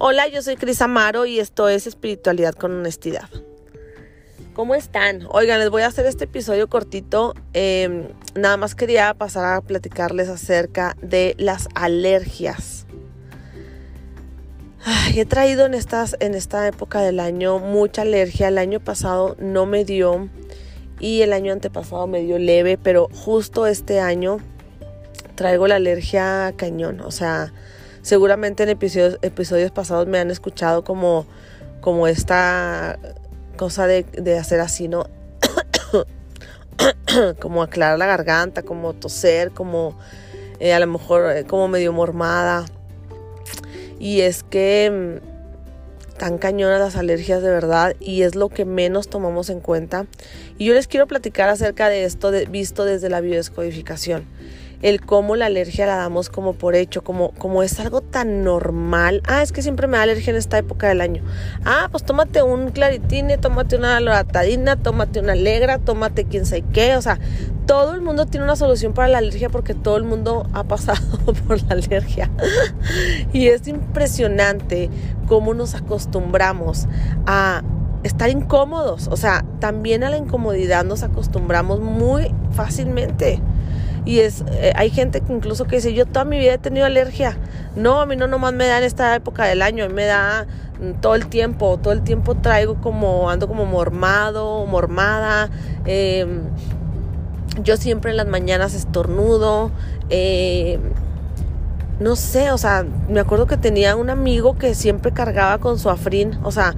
[0.00, 3.28] Hola, yo soy Cris Amaro y esto es Espiritualidad con Honestidad.
[4.54, 5.26] ¿Cómo están?
[5.28, 7.34] Oigan, les voy a hacer este episodio cortito.
[7.52, 8.06] Em,
[8.36, 12.86] nada más quería pasar a platicarles acerca de las alergias.
[15.16, 18.48] he traído en, estas, en esta época del año mucha alergia.
[18.48, 20.28] El año pasado no me dio
[21.00, 24.38] y el año antepasado me dio leve, pero justo este año
[25.34, 27.00] traigo la alergia cañón.
[27.00, 27.52] O sea,
[28.08, 31.26] Seguramente en episodios, pasados me han escuchado como,
[31.82, 32.98] como esta
[33.58, 35.04] cosa de, hacer así, ¿no?
[37.38, 39.94] como aclarar la garganta, como toser, como
[40.58, 42.64] eh, a lo mejor eh, como medio mormada.
[43.98, 49.08] Y es que mm, tan cañonas las alergias de verdad y es lo que menos
[49.08, 50.06] tomamos en cuenta.
[50.56, 54.24] Y yo les quiero platicar acerca de esto visto desde la biodescodificación
[54.82, 59.22] el cómo la alergia la damos como por hecho, como, como es algo tan normal.
[59.26, 61.22] Ah, es que siempre me da alergia en esta época del año.
[61.64, 66.96] Ah, pues tómate un claritine, tómate una loratadina, tómate una alegra, tómate quién sabe qué.
[66.96, 67.18] O sea,
[67.66, 71.00] todo el mundo tiene una solución para la alergia porque todo el mundo ha pasado
[71.46, 72.30] por la alergia.
[73.32, 74.90] y es impresionante
[75.26, 76.86] cómo nos acostumbramos
[77.26, 77.62] a
[78.04, 79.08] estar incómodos.
[79.08, 83.42] O sea, también a la incomodidad nos acostumbramos muy fácilmente.
[84.08, 86.86] Y es, eh, hay gente que incluso que dice, yo toda mi vida he tenido
[86.86, 87.36] alergia.
[87.76, 90.46] No, a mí no nomás me da en esta época del año, me da
[90.80, 95.50] mm, todo el tiempo, todo el tiempo traigo como, ando como mormado, mormada.
[95.84, 96.40] Em,
[97.62, 99.72] yo siempre en las mañanas estornudo.
[100.08, 100.80] Em,
[102.00, 105.90] no sé, o sea, me acuerdo que tenía un amigo que siempre cargaba con su
[105.90, 106.72] afrín, o sea,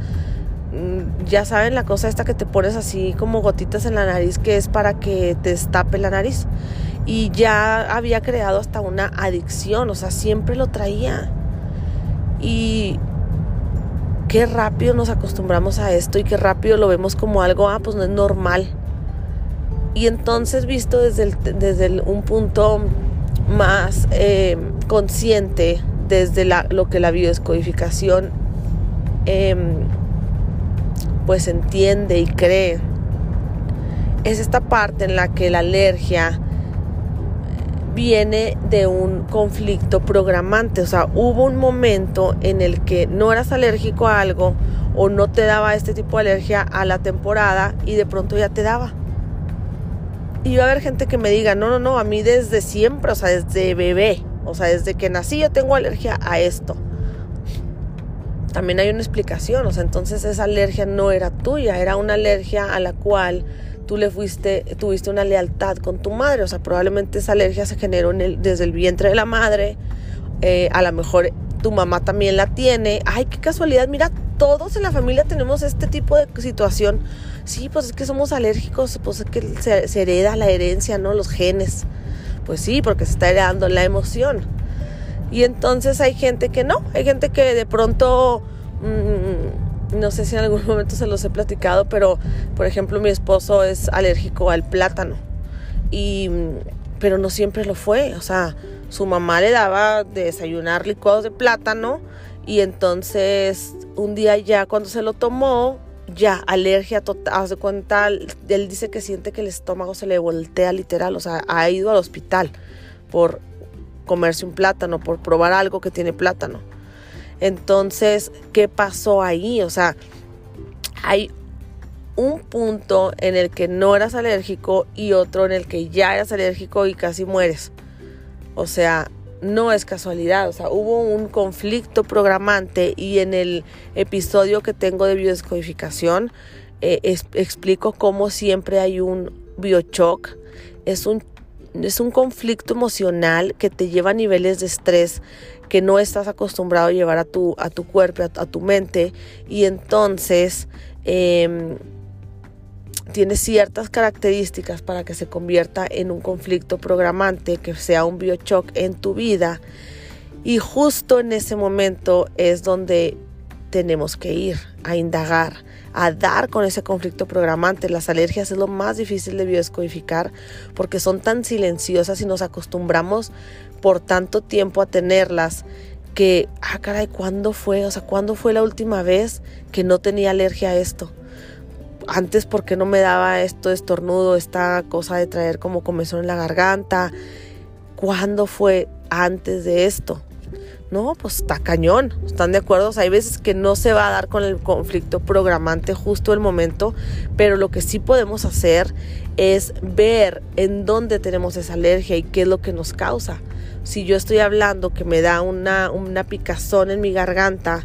[0.73, 4.39] mm, ya saben la cosa esta que te pones así como gotitas en la nariz
[4.39, 6.49] que es para que te destape la nariz
[7.11, 11.29] y ya había creado hasta una adicción, o sea, siempre lo traía.
[12.41, 13.01] Y
[14.29, 17.97] qué rápido nos acostumbramos a esto y qué rápido lo vemos como algo, ah, pues
[17.97, 18.69] no es normal.
[19.93, 22.81] Y entonces visto desde, desde un punto
[23.49, 28.31] más eh, consciente, desde la, lo que la biodescodificación
[29.27, 29.81] em,
[31.27, 32.79] pues entiende y cree,
[34.23, 36.39] es esta parte en la que la alergia
[38.01, 40.81] viene de un conflicto programante.
[40.81, 44.55] O sea, hubo un momento en el que no eras alérgico a algo
[44.97, 48.49] o no te daba este tipo de alergia a la temporada y de pronto ya
[48.49, 48.95] te daba.
[50.45, 53.13] Y va a haber gente que me diga, no, no, no, a mí desde siempre,
[53.13, 56.77] o sea, desde bebé, o sea, desde que nací yo tengo alergia a esto.
[58.55, 62.75] También hay una explicación, o sea, entonces esa alergia no era tuya, era una alergia
[62.75, 63.45] a la cual
[63.91, 67.75] tú le fuiste, tuviste una lealtad con tu madre, o sea, probablemente esa alergia se
[67.75, 69.77] generó desde el vientre de la madre,
[70.43, 74.85] eh, a lo mejor tu mamá también la tiene, ay, qué casualidad, mira, todos en
[74.85, 77.01] la familia tenemos este tipo de situación,
[77.45, 81.13] sí, pues es que somos alérgicos, pues es que se, hereda la herencia, ¿no?
[81.13, 81.83] Los genes,
[82.47, 84.43] pues sí, porque se está heredando la emoción.
[85.33, 88.45] Y entonces hay gente que no, hay gente que de pronto...
[88.83, 92.19] Mm, no sé si en algún momento se los he platicado, pero
[92.57, 95.17] por ejemplo mi esposo es alérgico al plátano.
[95.91, 96.31] Y,
[96.99, 98.15] pero no siempre lo fue.
[98.15, 98.57] O sea,
[98.89, 102.01] su mamá le daba de desayunar licuados de plátano
[102.47, 105.79] y entonces un día ya cuando se lo tomó,
[106.15, 110.19] ya alergia total, haz de cuenta, él dice que siente que el estómago se le
[110.19, 112.51] voltea literal, o sea, ha ido al hospital
[113.11, 113.41] por
[114.07, 116.61] comerse un plátano, por probar algo que tiene plátano.
[117.41, 119.63] Entonces, ¿qué pasó ahí?
[119.63, 119.97] O sea,
[121.03, 121.31] hay
[122.17, 126.33] un punto en el que no eras alérgico y otro en el que ya eras
[126.33, 127.73] alérgico y casi mueres.
[128.55, 133.65] O sea, no es casualidad, o sea, hubo un conflicto programante y en el
[133.95, 136.31] episodio que tengo de biodescodificación
[136.83, 137.01] eh,
[137.35, 140.37] explico cómo siempre hay un biochoc,
[140.87, 141.23] es un,
[141.75, 145.23] es un conflicto emocional que te lleva a niveles de estrés
[145.69, 149.13] que no estás acostumbrado a llevar a tu, a tu cuerpo, a, tu mente,
[149.49, 150.67] y entonces
[151.05, 151.79] eh,
[153.13, 158.67] tiene ciertas características para que se convierta en un conflicto programante, que sea un biochoc
[158.75, 159.61] en tu vida.
[160.43, 163.17] Y justo en ese momento es donde
[163.71, 167.89] tenemos que ir a indagar, a dar con ese conflicto programante.
[167.89, 170.33] Las alergias es lo más difícil de biodescodificar
[170.75, 173.33] porque son tan silenciosas y nos acostumbramos
[173.81, 175.65] por tanto tiempo a tenerlas
[176.15, 177.87] que, ah, caray, ¿cuándo fue?
[177.87, 179.43] O sea, ¿cuándo fue la última vez
[179.73, 181.13] que no tenía alergia a esto?
[182.09, 186.27] Antes, ¿por qué no me daba esto estornudo, esta cosa de traer como comezón en
[186.27, 187.13] la garganta?
[187.95, 190.21] ¿Cuándo fue antes de esto?
[190.91, 192.91] No, pues está cañón, ¿están de acuerdo?
[192.97, 196.95] hay veces que no se va a dar con el conflicto programante justo el momento,
[197.37, 198.93] pero lo que sí podemos hacer
[199.37, 203.41] es ver en dónde tenemos esa alergia y qué es lo que nos causa.
[203.85, 207.85] Si yo estoy hablando que me da una, una picazón en mi garganta,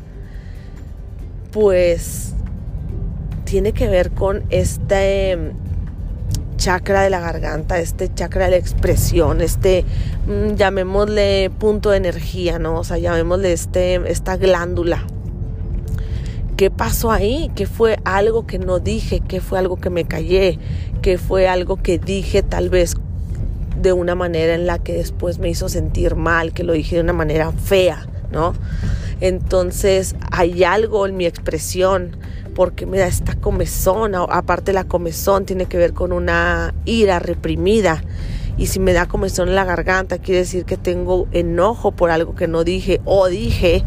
[1.51, 2.33] pues
[3.45, 5.53] tiene que ver con este
[6.57, 9.85] chakra de la garganta, este chakra de la expresión, este,
[10.27, 12.79] mm, llamémosle punto de energía, ¿no?
[12.79, 15.05] O sea, llamémosle este, esta glándula.
[16.57, 17.51] ¿Qué pasó ahí?
[17.55, 19.19] ¿Qué fue algo que no dije?
[19.19, 20.57] ¿Qué fue algo que me callé?
[21.01, 22.95] ¿Qué fue algo que dije tal vez
[23.81, 27.01] de una manera en la que después me hizo sentir mal, que lo dije de
[27.01, 28.53] una manera fea, ¿no?
[29.21, 32.17] Entonces hay algo en mi expresión
[32.53, 38.01] porque me da esta comezón, aparte la comezón tiene que ver con una ira reprimida.
[38.57, 42.35] Y si me da comezón en la garganta, quiere decir que tengo enojo por algo
[42.35, 43.83] que no dije o dije,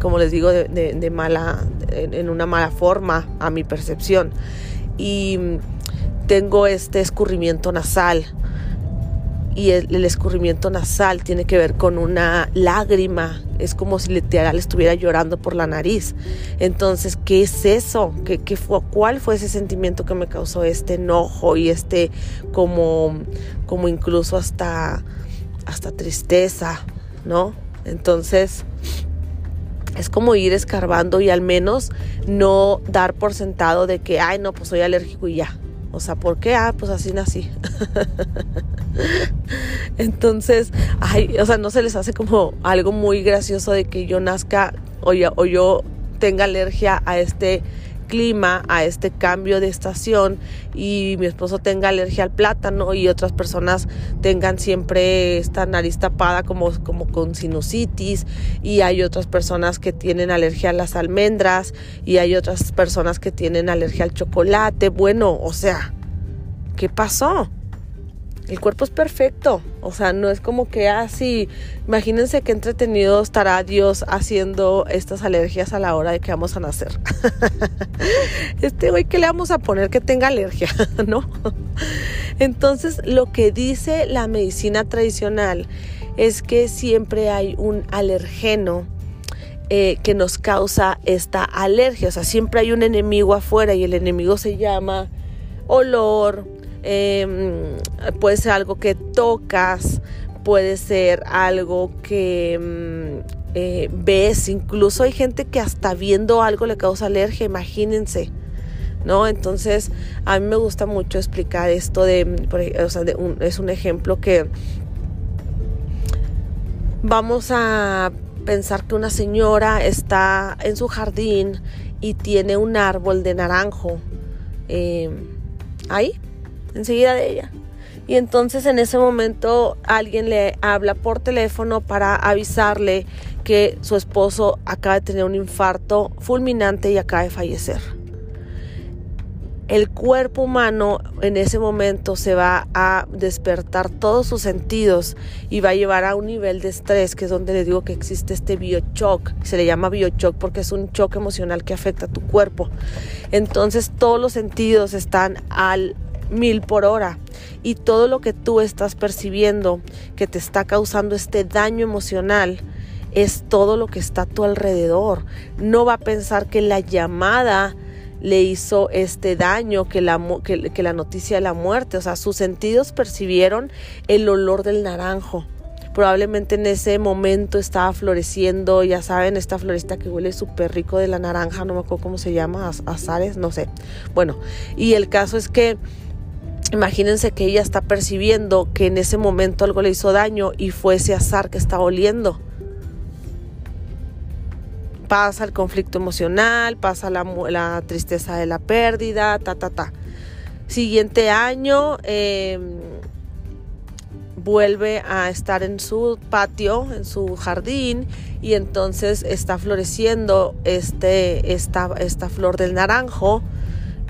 [0.00, 4.30] como les digo, de, mala, en una mala forma a mi percepción.
[4.96, 5.38] Y
[6.28, 8.24] tengo este escurrimiento nasal
[9.56, 14.92] y el, escurrimiento nasal tiene que ver con una lágrima, es como si literal estuviera
[14.92, 16.14] llorando por la nariz.
[16.58, 18.12] Entonces, ¿qué es eso?
[18.26, 22.10] ¿Qué, qué fue, ¿Cuál fue ese sentimiento que me causó este enojo y este
[22.52, 23.18] como,
[23.64, 25.02] como incluso hasta,
[25.64, 26.82] hasta tristeza,
[27.24, 27.54] ¿no?
[27.86, 28.64] Entonces,
[29.96, 31.92] es como ir escarbando y al menos
[32.26, 35.56] no dar por sentado de que, ay, no, pues soy alérgico y ya.
[35.92, 36.54] O sea, ¿por qué?
[36.54, 37.50] Ah, pues así nací.
[39.98, 44.20] Entonces, ay, o sea, no se les hace como algo muy gracioso de que yo
[44.20, 45.82] nazca o, o yo
[46.18, 47.62] tenga alergia a este
[48.06, 50.38] clima, a este cambio de estación
[50.74, 53.88] y mi esposo tenga alergia al plátano y otras personas
[54.22, 58.26] tengan siempre esta nariz tapada como, como con sinusitis
[58.62, 63.32] y hay otras personas que tienen alergia a las almendras y hay otras personas que
[63.32, 64.88] tienen alergia al chocolate.
[64.88, 65.92] Bueno, o sea,
[66.76, 67.50] ¿qué pasó?
[68.48, 69.60] El cuerpo es perfecto.
[69.80, 71.48] O sea, no es como que así.
[71.50, 76.56] Ah, imagínense qué entretenido estará Dios haciendo estas alergias a la hora de que vamos
[76.56, 76.98] a nacer.
[78.62, 80.68] este güey, ¿qué le vamos a poner que tenga alergia?
[81.06, 81.28] ¿No?
[82.38, 85.66] Entonces, lo que dice la medicina tradicional
[86.16, 88.86] es que siempre hay un alergeno.
[89.68, 92.06] Eh, que nos causa esta alergia.
[92.06, 95.10] O sea, siempre hay un enemigo afuera y el enemigo se llama
[95.66, 96.46] olor,
[96.88, 97.78] Em,
[98.20, 100.00] puede ser algo que tocas,
[100.44, 103.22] puede ser algo que em,
[103.54, 108.30] eh, ves, incluso hay gente que hasta viendo algo le causa alergia, imagínense.
[109.04, 109.26] ¿No?
[109.26, 109.90] Entonces,
[110.24, 112.46] a mí me gusta mucho explicar esto de,
[112.84, 113.02] o sea,
[113.40, 114.46] es un ejemplo que
[117.02, 118.12] vamos a
[118.44, 121.60] pensar que una señora está en su jardín
[122.00, 123.98] y tiene un árbol de naranjo
[124.68, 125.14] em,
[125.88, 126.18] ahí
[126.76, 127.52] enseguida de ella.
[128.08, 133.06] Y entonces en ese momento alguien le habla por teléfono para avisarle
[133.42, 137.80] que su esposo acaba de tener un infarto fulminante y acaba de fallecer.
[139.68, 145.16] El cuerpo humano en ese momento se va a despertar todos sus sentidos
[145.50, 147.92] y va a llevar a un nivel de estrés, que es donde le digo que
[147.92, 149.32] existe este biochoc.
[149.42, 152.70] Se le llama biochoc porque es un choque emocional que afecta a tu cuerpo.
[153.32, 155.96] Entonces todos los sentidos están al
[156.30, 157.18] mil por hora
[157.62, 159.80] y todo lo que tú estás percibiendo
[160.16, 162.60] que te está causando este daño emocional
[163.12, 165.24] es todo lo que está a tu alrededor.
[165.58, 167.74] No va a pensar que la llamada
[168.20, 172.36] le hizo este daño, que la, que, la noticia de la muerte, o sea, sus
[172.36, 173.70] sentidos percibieron
[174.08, 175.46] el olor del naranjo
[175.94, 181.08] probablemente en ese momento estaba floreciendo, ya saben, esta floresta que huele súper rico de
[181.08, 183.70] la naranja, no me acuerdo cómo se llama, azares, no sé.
[184.14, 184.36] Bueno,
[184.76, 185.78] y el caso es que
[186.72, 190.96] Imagínense que ella está percibiendo que en ese momento algo le hizo daño y fue
[190.96, 192.40] ese azar que está oliendo.
[195.08, 199.92] Pasa el conflicto emocional, pasa la, tristeza de la pérdida, ta, ta, ta.
[200.66, 202.80] Siguiente año em,
[204.36, 208.08] vuelve a estar en su patio, en su jardín,
[208.42, 213.42] y entonces está floreciendo este, esta, esta flor del naranjo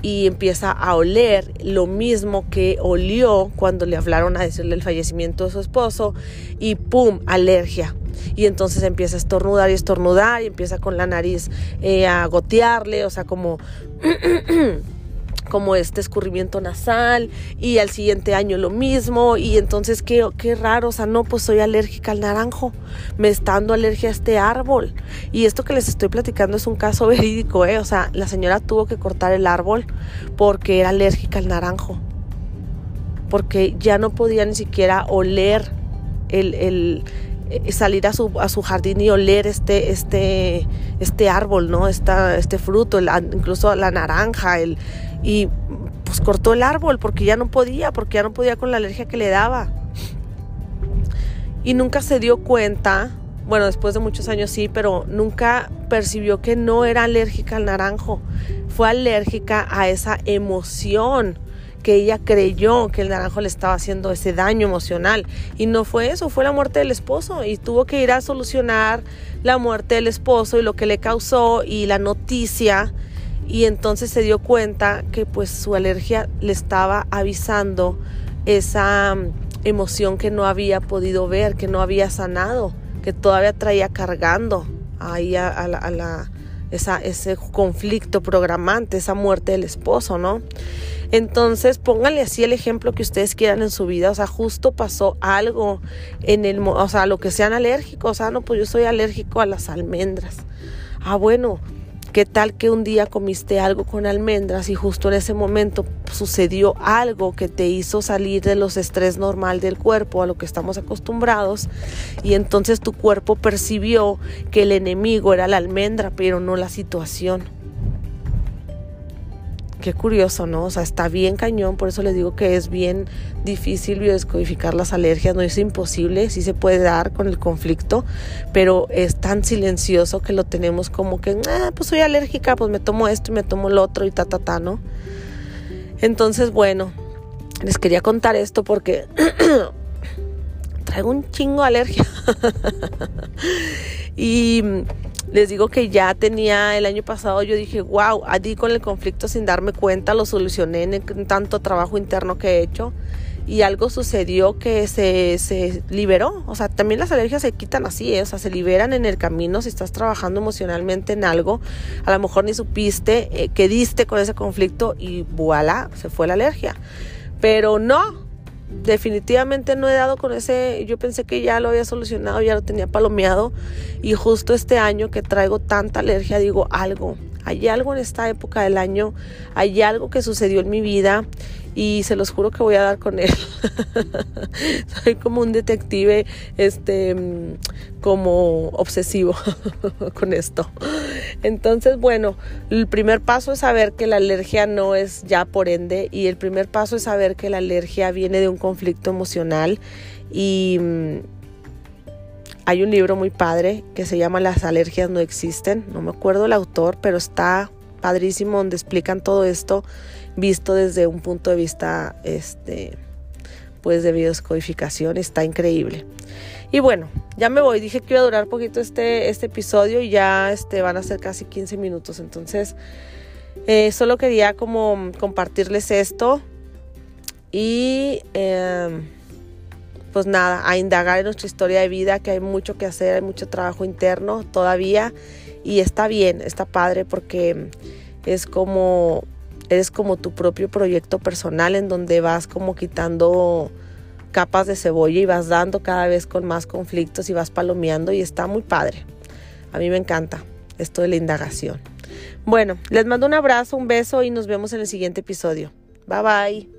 [0.03, 5.45] y empieza a oler lo mismo que olió cuando le hablaron a decirle el fallecimiento
[5.45, 6.15] de su esposo
[6.59, 7.21] y ¡pum!
[7.27, 7.95] alergia.
[8.35, 11.51] Y entonces empieza a estornudar y estornudar y empieza con la nariz
[11.83, 13.59] eh, a gotearle, o sea, como
[15.47, 20.89] como este escurrimiento nasal y al siguiente año lo mismo y entonces qué, qué raro,
[20.89, 22.73] o sea, no, pues soy alérgica al naranjo,
[23.19, 24.95] me está dando alergia a este árbol
[25.33, 27.79] y esto que les estoy platicando es un caso verídico, ¿eh?
[27.79, 29.87] o sea, la señora tuvo que cortar el árbol
[30.37, 31.99] porque era alérgica al naranjo,
[33.31, 35.71] porque ya no podía ni siquiera oler
[36.29, 37.05] el, el
[37.49, 40.67] eh, salir a su, a su jardín y oler este, este,
[40.99, 41.87] este árbol, ¿no?
[41.87, 44.79] Esta, este fruto, incluso la naranja, el,
[45.27, 45.49] y
[46.05, 49.09] pues cortó el árbol porque ya no podía, porque ya no podía con la alergia
[49.09, 49.69] que le daba.
[51.65, 53.11] Y nunca se dio cuenta,
[53.49, 58.21] bueno, después de muchos años sí, pero nunca percibió que no era alérgica al naranjo,
[58.69, 61.41] fue alérgica a esa emoción
[61.83, 65.27] que ella creyó que el naranjo le estaba haciendo ese daño emocional.
[65.57, 67.45] Y no fue eso, fue la muerte del esposo.
[67.45, 69.03] Y tuvo que ir a solucionar
[69.45, 72.93] la muerte del esposo y lo que le causó y la noticia.
[73.47, 77.99] Y entonces se dio cuenta que pues su alergia le estaba avisando
[78.45, 79.33] esa mm,
[79.65, 82.73] emoción que no había podido ver, que no había sanado,
[83.03, 84.67] que todavía traía cargando
[84.99, 86.31] ahí a, la,
[86.71, 90.43] ese conflicto programante, esa muerte del esposo, ¿no?
[91.13, 94.11] Entonces, pónganle así el ejemplo que ustedes quieran en su vida.
[94.11, 95.81] O sea, justo pasó algo
[96.23, 98.11] en el, o sea, lo que sean alérgicos.
[98.11, 100.39] O sea, no, pues yo soy alérgico a las almendras.
[101.01, 101.61] Ah, bueno,
[102.17, 106.75] ¿qué tal que un día comiste algo con almendras y justo en ese momento sucedió
[106.81, 110.79] algo que te hizo salir de los estrés normal del cuerpo a lo que estamos
[110.79, 111.69] acostumbrados
[112.23, 114.19] y entonces tu cuerpo percibió
[114.51, 117.56] que el enemigo era la almendra, pero no la situación?
[119.87, 120.65] Qué curioso, ¿no?
[120.65, 123.07] O sea, está bien cañón, por eso les digo que es bien
[123.45, 128.05] difícil biodescodificar las alergias, no es imposible, sí se puede dar con el conflicto,
[128.53, 132.81] pero es tan silencioso que lo tenemos como que, ah, pues soy alérgica, pues me
[132.81, 134.81] tomo esto y me tomo lo otro y ta, ta, ta, ¿no?
[136.01, 136.91] Entonces, bueno,
[137.63, 139.05] les quería contar esto porque
[140.85, 142.05] traigo un chingo de alergia.
[144.17, 144.65] y
[145.37, 149.29] les digo que ya tenía el año pasado, yo dije, wow, allí con el conflicto
[149.29, 152.95] sin darme cuenta, lo solucioné en, tanto trabajo interno que he hecho
[153.47, 156.43] y algo sucedió que se, se, liberó.
[156.47, 158.23] O sea, también las alergias se quitan así, ¿eh?
[158.23, 161.61] o sea, se liberan en el camino si estás trabajando emocionalmente en algo.
[162.07, 166.27] A lo mejor ni supiste eh, que diste con ese conflicto y voilà, se fue
[166.27, 166.77] la alergia.
[167.43, 168.26] Pero no,
[168.69, 172.63] definitivamente no he dado con ese, yo pensé que ya lo había solucionado, ya lo
[172.63, 173.53] tenía palomeado.
[174.03, 178.63] Y justo este año que traigo tanta alergia digo algo, hay algo en esta época
[178.63, 179.15] del año,
[179.55, 181.25] hay algo que sucedió en mi vida
[181.77, 183.31] y se los juro que voy a dar con él.
[185.05, 186.25] Soy como un detective,
[186.57, 187.15] este,
[188.01, 189.37] como obsesivo
[190.15, 190.69] con esto.
[191.43, 192.35] Entonces, bueno,
[192.71, 196.39] el primer paso es saber que la alergia no es ya por ende y el
[196.39, 199.79] primer paso es saber que la alergia viene de un conflicto emocional
[200.33, 201.17] y mm,
[202.65, 206.47] hay un libro muy padre que se llama Las alergias no existen, no me acuerdo
[206.47, 209.85] el autor, pero está padrísimo donde explican todo esto
[210.37, 212.97] visto desde un punto de vista este
[213.83, 216.05] pues de biodescodificación está increíble.
[216.73, 220.11] Y bueno ya me voy dije que iba a durar poquito este este episodio y
[220.11, 222.77] ya este van a ser casi 15 minutos entonces
[223.67, 226.41] eh, solo quería como compartirles esto
[227.53, 229.07] y em,
[230.13, 233.23] pues nada a indagar en nuestra historia de vida que hay mucho que hacer hay
[233.23, 235.13] mucho trabajo interno todavía
[235.63, 237.71] y está bien está padre porque
[238.25, 239.25] es como
[239.69, 243.71] eres como tu propio proyecto personal en donde vas como quitando
[244.33, 248.21] capas de cebolla y vas dando cada vez con más conflictos y vas palomeando y
[248.21, 249.05] está muy padre.
[249.73, 250.45] A mí me encanta
[250.79, 251.81] esto de la indagación.
[252.45, 255.73] Bueno, les mando un abrazo, un beso y nos vemos en el siguiente episodio.
[256.07, 256.76] Bye bye.